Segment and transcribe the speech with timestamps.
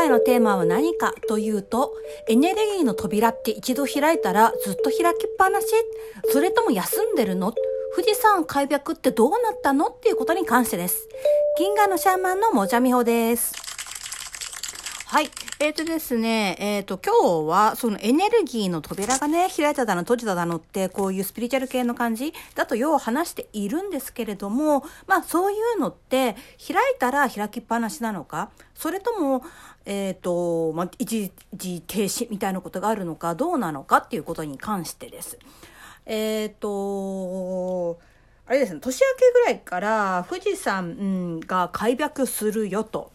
[0.00, 1.92] 回のテーマは何かというと、
[2.26, 5.66] エネルギーの扉って一度開いたらずっと開きっぱなし
[6.32, 7.52] それとも休んでるの？
[7.94, 9.88] 富士山開闢ってどうなったの？
[9.88, 11.06] っていうことに関してです。
[11.58, 13.52] 銀河のシャーマンのもじゃみほです。
[15.10, 15.30] はい。
[15.58, 29.42] えっ、ー、とですね、えっ、ー、と、今日は、そのエネルギーの扉がね、開いただの、閉じただのって、こういうスピリチュアル系の感じだとよう話しているんですけれども、まあ、そういうのって、開いたら開きっぱなしなのか、それとも、
[29.84, 35.40] えっ、ー、と、まあ、一時停止みたいなことがあるのか、どうなのかっていうことに関してです。
[36.06, 37.98] えっ、と、
[38.46, 43.10] あれですね、年明けぐらいから富士山が開闢するよと。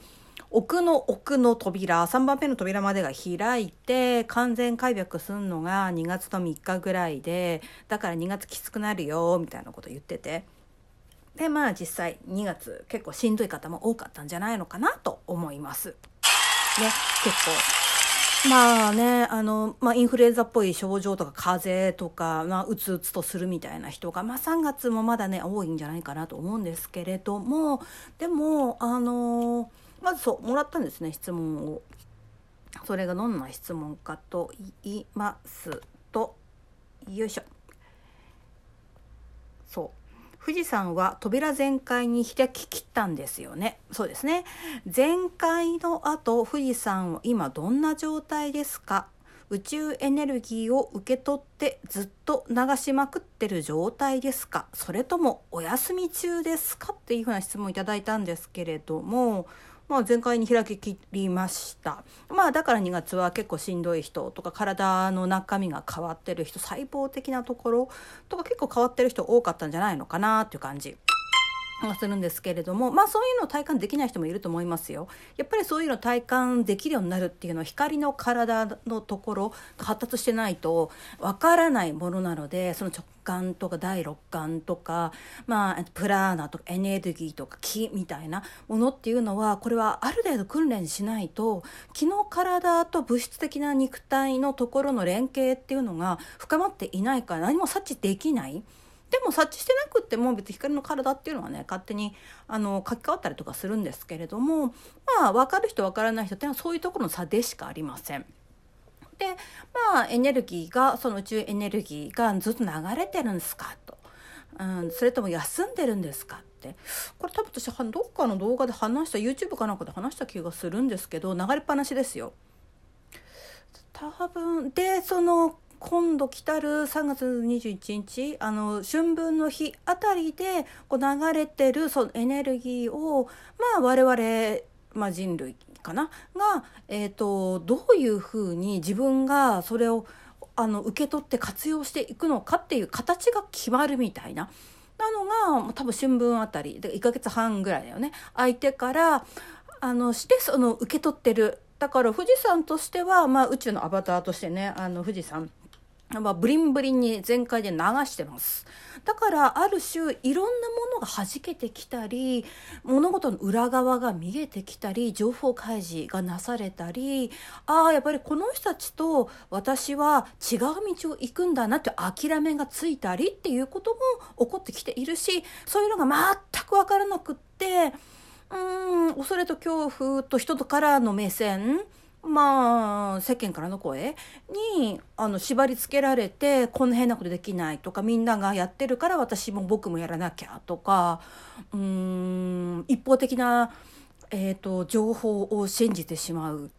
[0.55, 10.46] 奥の奥の扉3番目の扉までが開いて完全開闢すんのが2月の3日ぐらいでだから2月きつくなるよみたいなこと言ってて
[11.36, 15.90] でまあ実際2月結構しんどい方も多かったんじゃないのかなと思います。
[15.90, 15.96] ね
[17.26, 17.52] 結構
[18.49, 27.82] まあね、あの、まあ、インフルエンザっぽい症状とか風邪とか、まあ、うつうつとするみたいな人が、まあ、3月もまだね、多いんじゃないかなと思うんですけれども、
[28.20, 29.71] でも、あの
[30.06, 31.82] まずそうもらったんですね質問を。
[32.86, 34.52] それがどんな質問かと
[34.84, 36.36] 言いますと
[37.10, 37.42] よいしょ。
[39.68, 40.46] そう。
[40.46, 43.80] 富士山は扉全開に開ききったんですよね。
[43.92, 44.44] そうですね。
[44.86, 49.08] 全開の後富士山は今どんな状態ですか？
[49.50, 54.68] 宇宙エネルギーを受け取ってずっと流しまくってる状態ですか？
[54.74, 56.94] それともお休み中ですか？
[56.94, 59.48] っていうふうな質問をいただいたんですけれども
[59.88, 67.90] まあ、全開に開ききりましたまあだから2月は結構しんどい人とか体の中身が変わってる人細胞的なところ
[68.28, 70.97] とか結構変わってる人多かったんじゃないのかなっていう感じ。
[72.00, 75.07] するんですけれどもまあそういうのを体感できない人もいると思いますよ。
[75.38, 85.12] やっぱりそういうの体感できるようになるっていうのは光の体のところが発達してないとわからないものなのでその直感とか第六感とか、
[85.47, 98.64] まあ、プラーナとかエネルギーとか気みたいなものっていうのはこれはある程度訓練しないと気の体と物質的な肉体のところの連携っていうのが深まっていないから何も察知できない。
[99.16, 102.14] でも察知してなくっても別に光の体っていうのはね勝手に
[102.50, 104.74] あの書き換わったりとかするんですけれども
[105.22, 108.26] まあ分かる人分からない人っていうのはそういうところの差でしかありません。
[109.18, 109.28] で
[109.94, 113.98] まあエネルギーがその宇宙エネルギーがずっと流れてるんですかと、
[114.59, 116.76] うん、それとも休んでるんですかって
[117.18, 122.34] これ多分私どっかの動画で話した YouTube かなんかで話した気がするんですけど流れっぱなしですよ。
[123.94, 134.59] 多分でその今度来たる3月21日あの春分の日あたりでこう流れてるそのエネルギーをまあ我々、
[134.94, 136.09] まあ、人類かな？
[136.35, 140.06] が、えーと、どういうふうに自分がそれを
[140.56, 144.50] あの受け取って活用していくのかっていう形が決まるみたいな。
[144.97, 145.25] なの
[145.66, 148.12] が多分春分あたりで1ヶ月半ぐらいだよね。
[148.34, 149.25] 相手から
[149.81, 151.59] あのしてその受け取ってる。
[151.78, 155.52] だから富士山としては、まあ、宇宙のアバターとしてねあの富士山
[156.10, 158.66] まあ、ブリンブリンに全開で流してます。
[159.04, 162.46] だからある種いろんなものが弾けてきたり
[162.84, 167.32] 物事の裏側が見えてきたり情報開示がなされたり
[167.66, 173.92] ああやっぱりこの人たちと私は違う道を行くんだなって諦めがついたりっていうこと
[174.38, 177.94] も起こってきているしそういうのが全く分からなくって
[178.50, 181.82] うん恐れと恐怖と人とからの目線
[182.25, 184.16] まあ世間からの声？
[184.78, 191.22] にあの縛り付けられてこんな変なことできないとかみんながやってるから私も僕もやらなきゃとか
[191.74, 193.72] うん一方的な、
[194.31, 196.72] えーと情報を信じてしまう。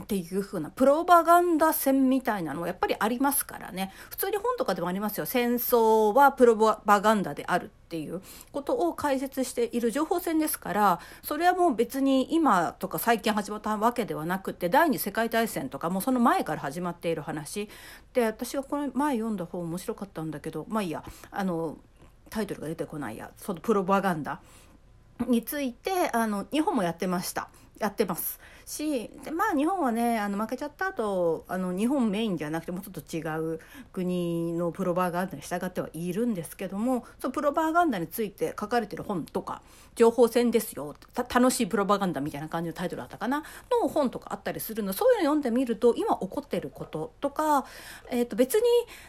[0.00, 3.92] っていう風なプロパガンダ戦みたいなのはやっぱりありますからね。
[4.10, 5.26] 普通に本とかでもありますよ。
[5.26, 8.20] 戦争はプロパガンダであるっていう
[8.52, 17.68] ことを解説している情報戦ですからそれはもう別に今とか最近始まったわけではなくて第二次世界大戦とかもうその前から始まっている話。
[18.12, 21.02] で私がこの前読んだ本面白かったんだけどまあいいや。
[21.30, 21.78] あの
[22.30, 23.30] タイトルが出てこないや。
[23.36, 24.40] そのプロパガンダ
[25.26, 27.48] についてあの日本もやってました。
[27.78, 28.40] やってます。
[28.66, 33.60] しでまあ日本はねあの負けちゃった後あの日本メインじゃなくてもうちょっと違う
[33.92, 39.62] 国のプロパガンダに従ってはいるんですけどもそのプロパガンダについて書かれてる本とか
[39.94, 40.94] 情報戦ですよ。
[41.16, 43.42] 楽しいプロパガンダみたいな感じのタイトルだったかな。
[43.70, 44.92] の本とかあったりするの。
[44.92, 47.64] そういうの読んでみると今起こってることとか、
[48.10, 48.62] えー、と別に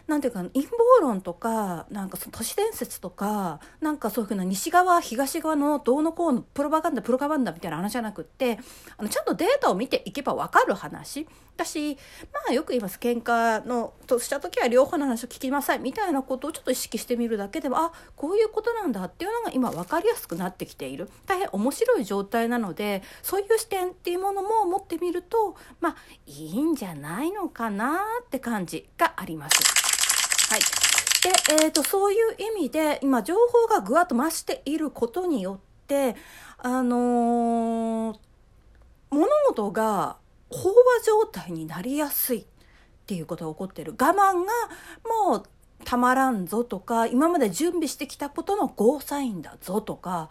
[0.08, 8.59] 何ていうか陰謀論とかなんかその都市伝説とかなんかそういうふうな西側東側のどうのこうのプロパガンダプロパガンダみたいな話じゃなくって
[8.98, 11.28] あのちゃんとデータを見ていけば分かる話。
[11.60, 11.98] だし
[12.32, 21.10] まあよく言います喧嘩のとした時は両方の話を聞きなさいみたいなことをちょっと意識してみるだけでもあこういうことなんだっていうのが今分かりやすくなってきている。
[21.26, 25.96] 大変面白い状態なのでそういう視点っていうものも持ってみるとまあ
[26.26, 29.58] いいんじゃないのかなって感じがあります。
[30.50, 30.62] はい。
[31.22, 36.16] で、えーと、そういう意味で今情報がぐわっと増していることによって
[36.58, 38.18] あのー、
[39.12, 40.18] 物事が
[40.52, 40.74] 飽和
[41.06, 42.46] 状態になりやすいっ
[43.06, 43.94] ていうことが起こってる。
[43.94, 44.24] 我慢が
[45.28, 45.44] もう
[45.86, 50.30] たまらんぞとか今まで準備してきたことのゴーサインだぞとか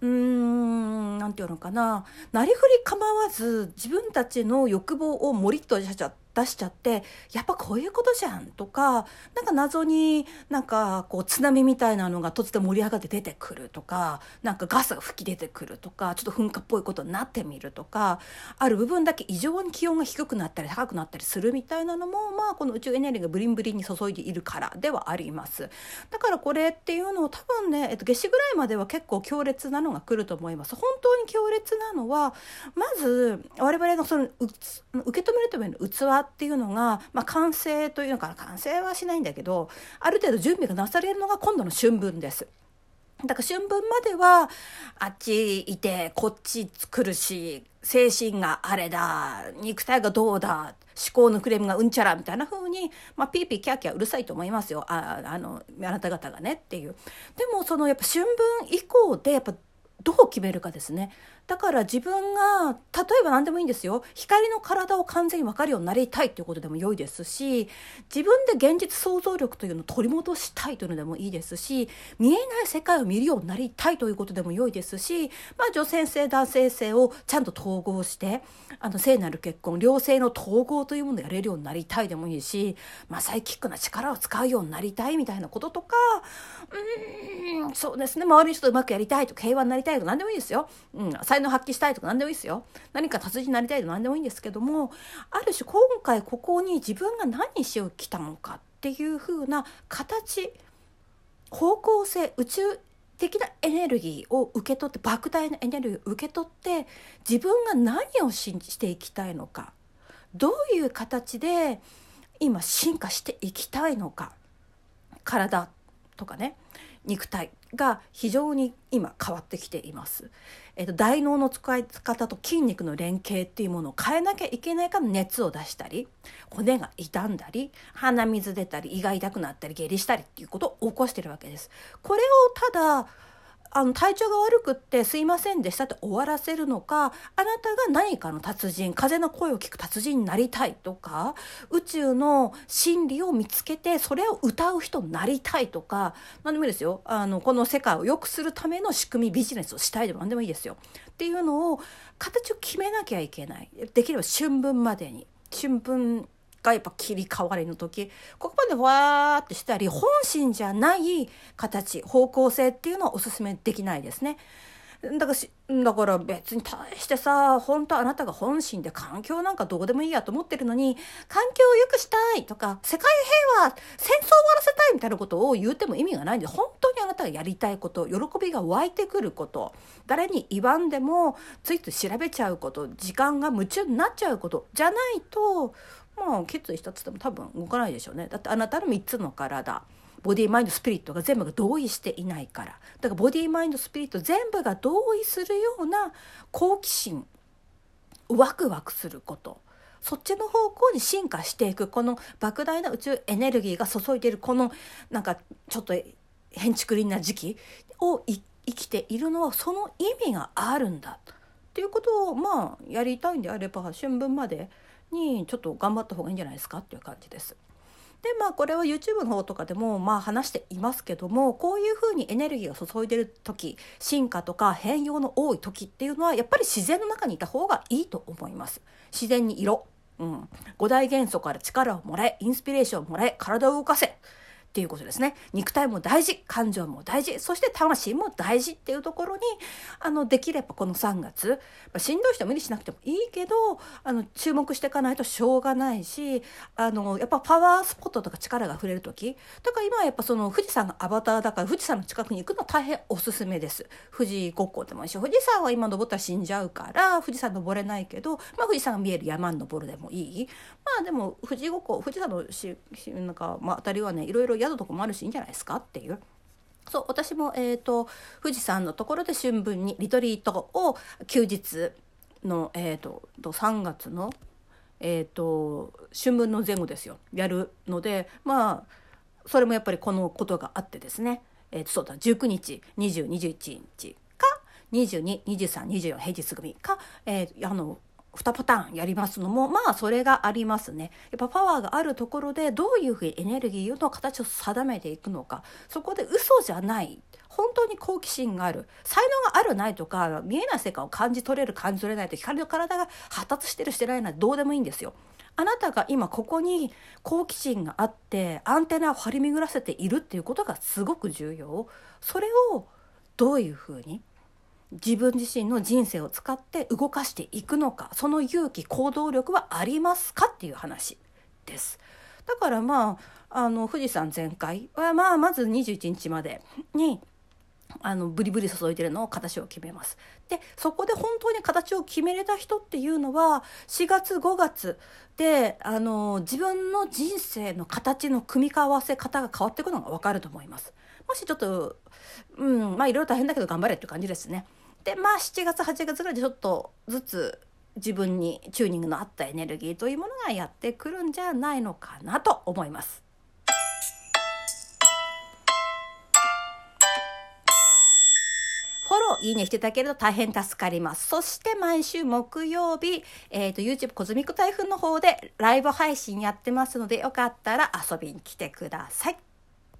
[0.00, 2.04] うーん何て言うのかな。
[2.32, 7.02] なりふり構わず自分たちの欲望をもりっとしちゃって出しちゃって
[7.32, 18.20] やっぱこういうことじゃんとかなんか謎になんかこう津波みたいなのが突然盛り上がって出てくるとかなんかガスが吹き出てくるとかちょっと噴火っぽいことになってみるとか
[18.58, 25.70] ある部分だけ異常に気温が低くなったり高くなったりするみたいなのもまあこの宇宙エネルギーがブリンブリンに注いでいるからではあります。
[26.10, 30.74] だからこれっていうのを多分ね、えっと、夏至ぐらいまでは結構強烈なのが来ると思います。
[30.74, 32.34] 本当に強烈なのは
[32.74, 39.68] まず我々のその受け止めるための器っていうのが、まあ、完成というのかな完成はしないんだけど
[40.00, 42.46] ある程度準備がなされるのが今度の春分です。
[43.24, 44.50] だから春分までは
[44.98, 56.94] あっちいてこっち来るし精神があれだ肉体がどうだ思考のクレームがうんちゃらみたいな風にまあピーピーキャーキャーうるさいと思いますよああのあなた方がねっていう。
[57.36, 59.54] でもそのやっぱ春分以降でやっぱ
[60.06, 61.10] どう決めるかですね。
[61.46, 67.68] だから自分が例えば何でもいいんですよ光の体を完全に分かるようになりたいということでも良いですし
[68.12, 71.88] 自分で現実想像力というのを取り戻したいというのでもいいですし
[72.18, 78.42] 見えない世界を見るようになりたいということでも良いですし、まあ、女性性男性性をちゃんと統合して
[78.80, 82.76] あの聖なる結婚両性の統合というものをやれるようになりたいでもいいし、
[83.08, 85.94] まあ、サイキックな力を使うようになりたいみたいなこととか
[87.62, 90.68] うんそうですね周りの人とうまくやりたいと平和になりたいとか何でもいいですよ。
[90.94, 94.92] うん才能発揮したいとか何でもいいですよ何か達人になりたいとか何でもいいんですけども
[95.30, 100.52] ある種今回ここに自分が何しよう来たのかっていう風な形
[101.50, 102.60] 方向性宇宙
[103.18, 106.86] 的なエネルギーを受け取って莫大なエネルギーを受け取って
[107.28, 109.72] 自分が何をししていきたいのか
[110.34, 111.80] どういう形で
[112.40, 114.32] 今進化していきたいのか
[115.24, 115.68] 体
[116.16, 116.56] とかね
[117.04, 120.30] 肉体が非常に今変わってきています。
[120.76, 126.06] えっと、大脳の使い方と筋肉の連携っていうものを変えなきゃいけないから熱を出したり
[126.50, 131.70] 骨が傷んだり鼻水出たり胃が痛くなったり下痢したりっていうことを起こしてるわけです。
[132.02, 133.08] これをただ
[133.76, 137.12] あの体調が悪くってすいませんでしたって終わらせるのかあな
[137.58, 141.34] たが何かの達人風の声を聞く達人になりたいとか
[141.68, 147.02] 宇宙の真理を見つけてそれを歌う人になりたいとか何でもいいですよ。
[147.04, 150.78] あのこの世界を良くするための仕組みビジネスをしたいでも何でもいいですよ。
[151.10, 151.80] っていうのを
[152.16, 153.68] 形を決めなきゃいけない。
[153.92, 156.26] できれば春分までに春分
[156.66, 164.36] がやっぱ切り替わりの時ここまでわーってしたり本心じゃない形方向性っていうのはおすすめできないですね。
[165.18, 165.32] だか
[165.68, 170.96] らだから別に対してさ本当あなたが本心で環境なんかどうでもいいやと思ってるのに
[171.28, 173.06] 環境を良くしたいとか世界
[173.58, 179.74] 平和戦争を終わらせたいみたいなことを言うても意味がないんで本当にあなたがやりたいこと喜びが湧いてくること
[180.06, 185.74] 誰に言わんでもついつい調べちゃうこと時間が夢中になっちゃうことじゃないと
[186.16, 188.28] まあ決意したつっても多分動かないでしょうね。
[188.28, 189.82] だってあなたの3つの体
[190.22, 192.78] ボディーマインドスピリットが全部が同意していないから。
[193.00, 196.12] だからボディーマインドスピリット全部が同意するような
[196.50, 197.26] 好奇心
[198.28, 199.60] ワクワクすること。
[200.00, 201.88] そっちの方向に進化していく。
[201.88, 204.72] この莫大な宇宙エネルギーが注いでいるこの
[205.10, 205.36] なんか
[205.68, 205.94] ちょっと
[206.50, 207.56] 変築林な時期
[208.00, 208.40] を生
[208.72, 211.18] きているのはその意味があるんだ。
[211.20, 211.34] っ
[211.72, 214.70] ていうことをまあやりたいんであれば春分まで
[215.12, 217.56] にちょっと頑張った方がいいんじゃないですかっていう感じです。
[218.22, 228.80] でまあこれは YouTube の方とかでもまあ話していますけどもこういうふうにエネルギーが注いでる時進化とか変容の多い時っていうのはやっぱり自然の中にいた方がいいと思います。
[229.12, 229.86] 自然に色、
[230.18, 230.48] うん、
[230.78, 234.16] 五大元素から力をもらえインスピレーションをもらえ体を動かせ
[234.76, 235.34] っていうことですね。
[235.54, 239.42] 肉体も大事、感情も大事、そして魂も大事っていうところに、
[240.00, 241.58] あの、できればこの3月、
[241.96, 243.54] しんどい人は無理しなくてもいいけど、
[244.04, 246.42] あの、注目していかないとしょうがないし、
[246.74, 253.88] あの、やっぱパワースポットとか力が触れる時、だから今はやっぱその富士山がアバターだから富士山の近くに行くの大変おすすめです。
[254.14, 260.48] 富士五湖でもいいし、富士山は今登ったら死んじゃうから、富士山登れないけど、まあ富士山が見える山登るでもいい。
[260.84, 262.76] まあでも富士五湖、富士山のし、
[263.08, 266.18] なんか、まあ、たりはねいろいろ宿とかもあるしいいんじゃないですかっていう。
[266.90, 268.08] そう私も、えーと、
[268.42, 270.96] 富士山のところで春分にリトリートを
[271.26, 271.90] 休日
[272.44, 274.32] の、えーと、と3月の、
[275.00, 278.96] えーと、春分の前後ですよやるのでまあ
[279.46, 281.42] それもやっぱりこのことがあってですね、
[281.72, 284.46] えー、とそうだ19日2021日か
[284.92, 287.98] 222324平日組か、えー、あの
[288.36, 291.10] 2パターンやりますのもまあそれがありますね。
[291.30, 305.14] やっぱパワーがあるところでどういうふうにエネルギーの形を定めていくのかそこで嘘じゃない本当に好奇心がある才能があるないとか見えない世界を感じ取れる感じ取れないと光の体が発達してるしてないなんてどうでもいいんですよ。
[305.58, 311.88] あなたが今ここに好奇心があってアンテナを張り巡らせているっていうことがすごく重要。
[312.20, 312.86] それを
[313.38, 314.22] どういうふうに
[314.92, 321.18] 自分自身の人生を使って動かしていくのかその勇気行動力はありますかっていう話
[321.64, 321.98] です。
[322.46, 323.18] だからま
[323.50, 326.62] ああの富士山全開はまあまず21日まで
[326.94, 327.20] に
[328.02, 330.16] あのブリブリ注いでるのを形を決めます。
[330.48, 334.98] でそこで本当に形を決めれた人っていうのは4月5月
[335.36, 340.92] であの自分の人生の形の組み合わせ方が変わっていくのが分かると思います。
[341.28, 341.96] もしちょっと
[342.56, 344.66] うんまあいろいろ大変だけど頑張れっていう感じですね。
[345.04, 347.60] でまあ7月8月ぐらいでちょっとずつ
[347.96, 353.26] 自分にチューニングの合ったエネルギーというものがやってくるんじゃないのかなと思います。
[359.08, 361.28] フォロー、いいねしていただけると大変助かります。
[361.28, 369.45] そして毎週木曜日、えっ、ー、と、YouTube コズミック台風の方でライブ配信やってますので、よかったら遊びに来てください。